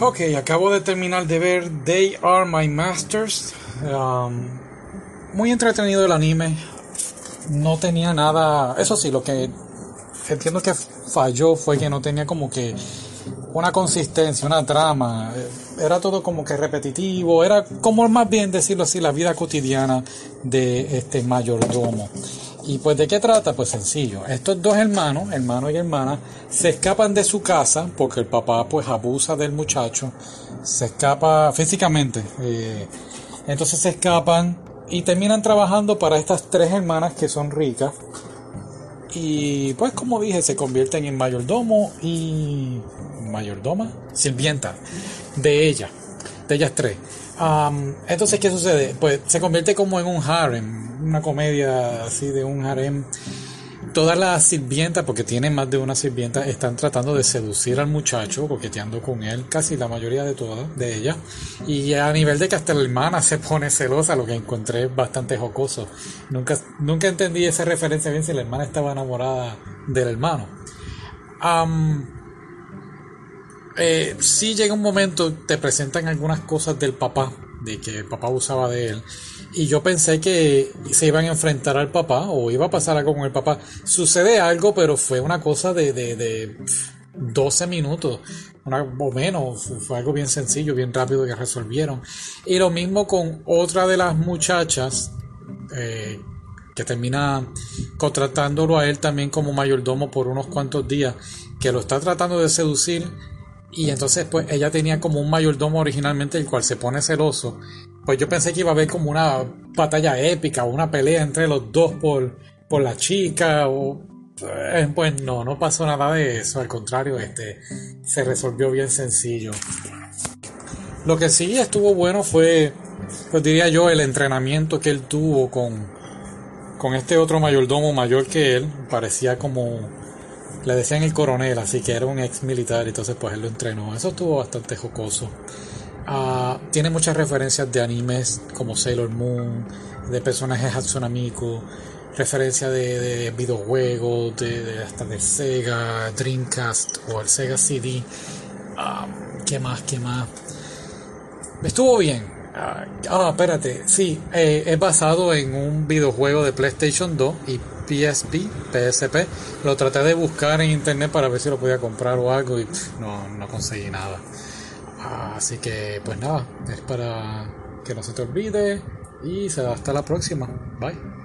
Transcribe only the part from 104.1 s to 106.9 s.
pues ella tenía como un mayordomo originalmente el cual se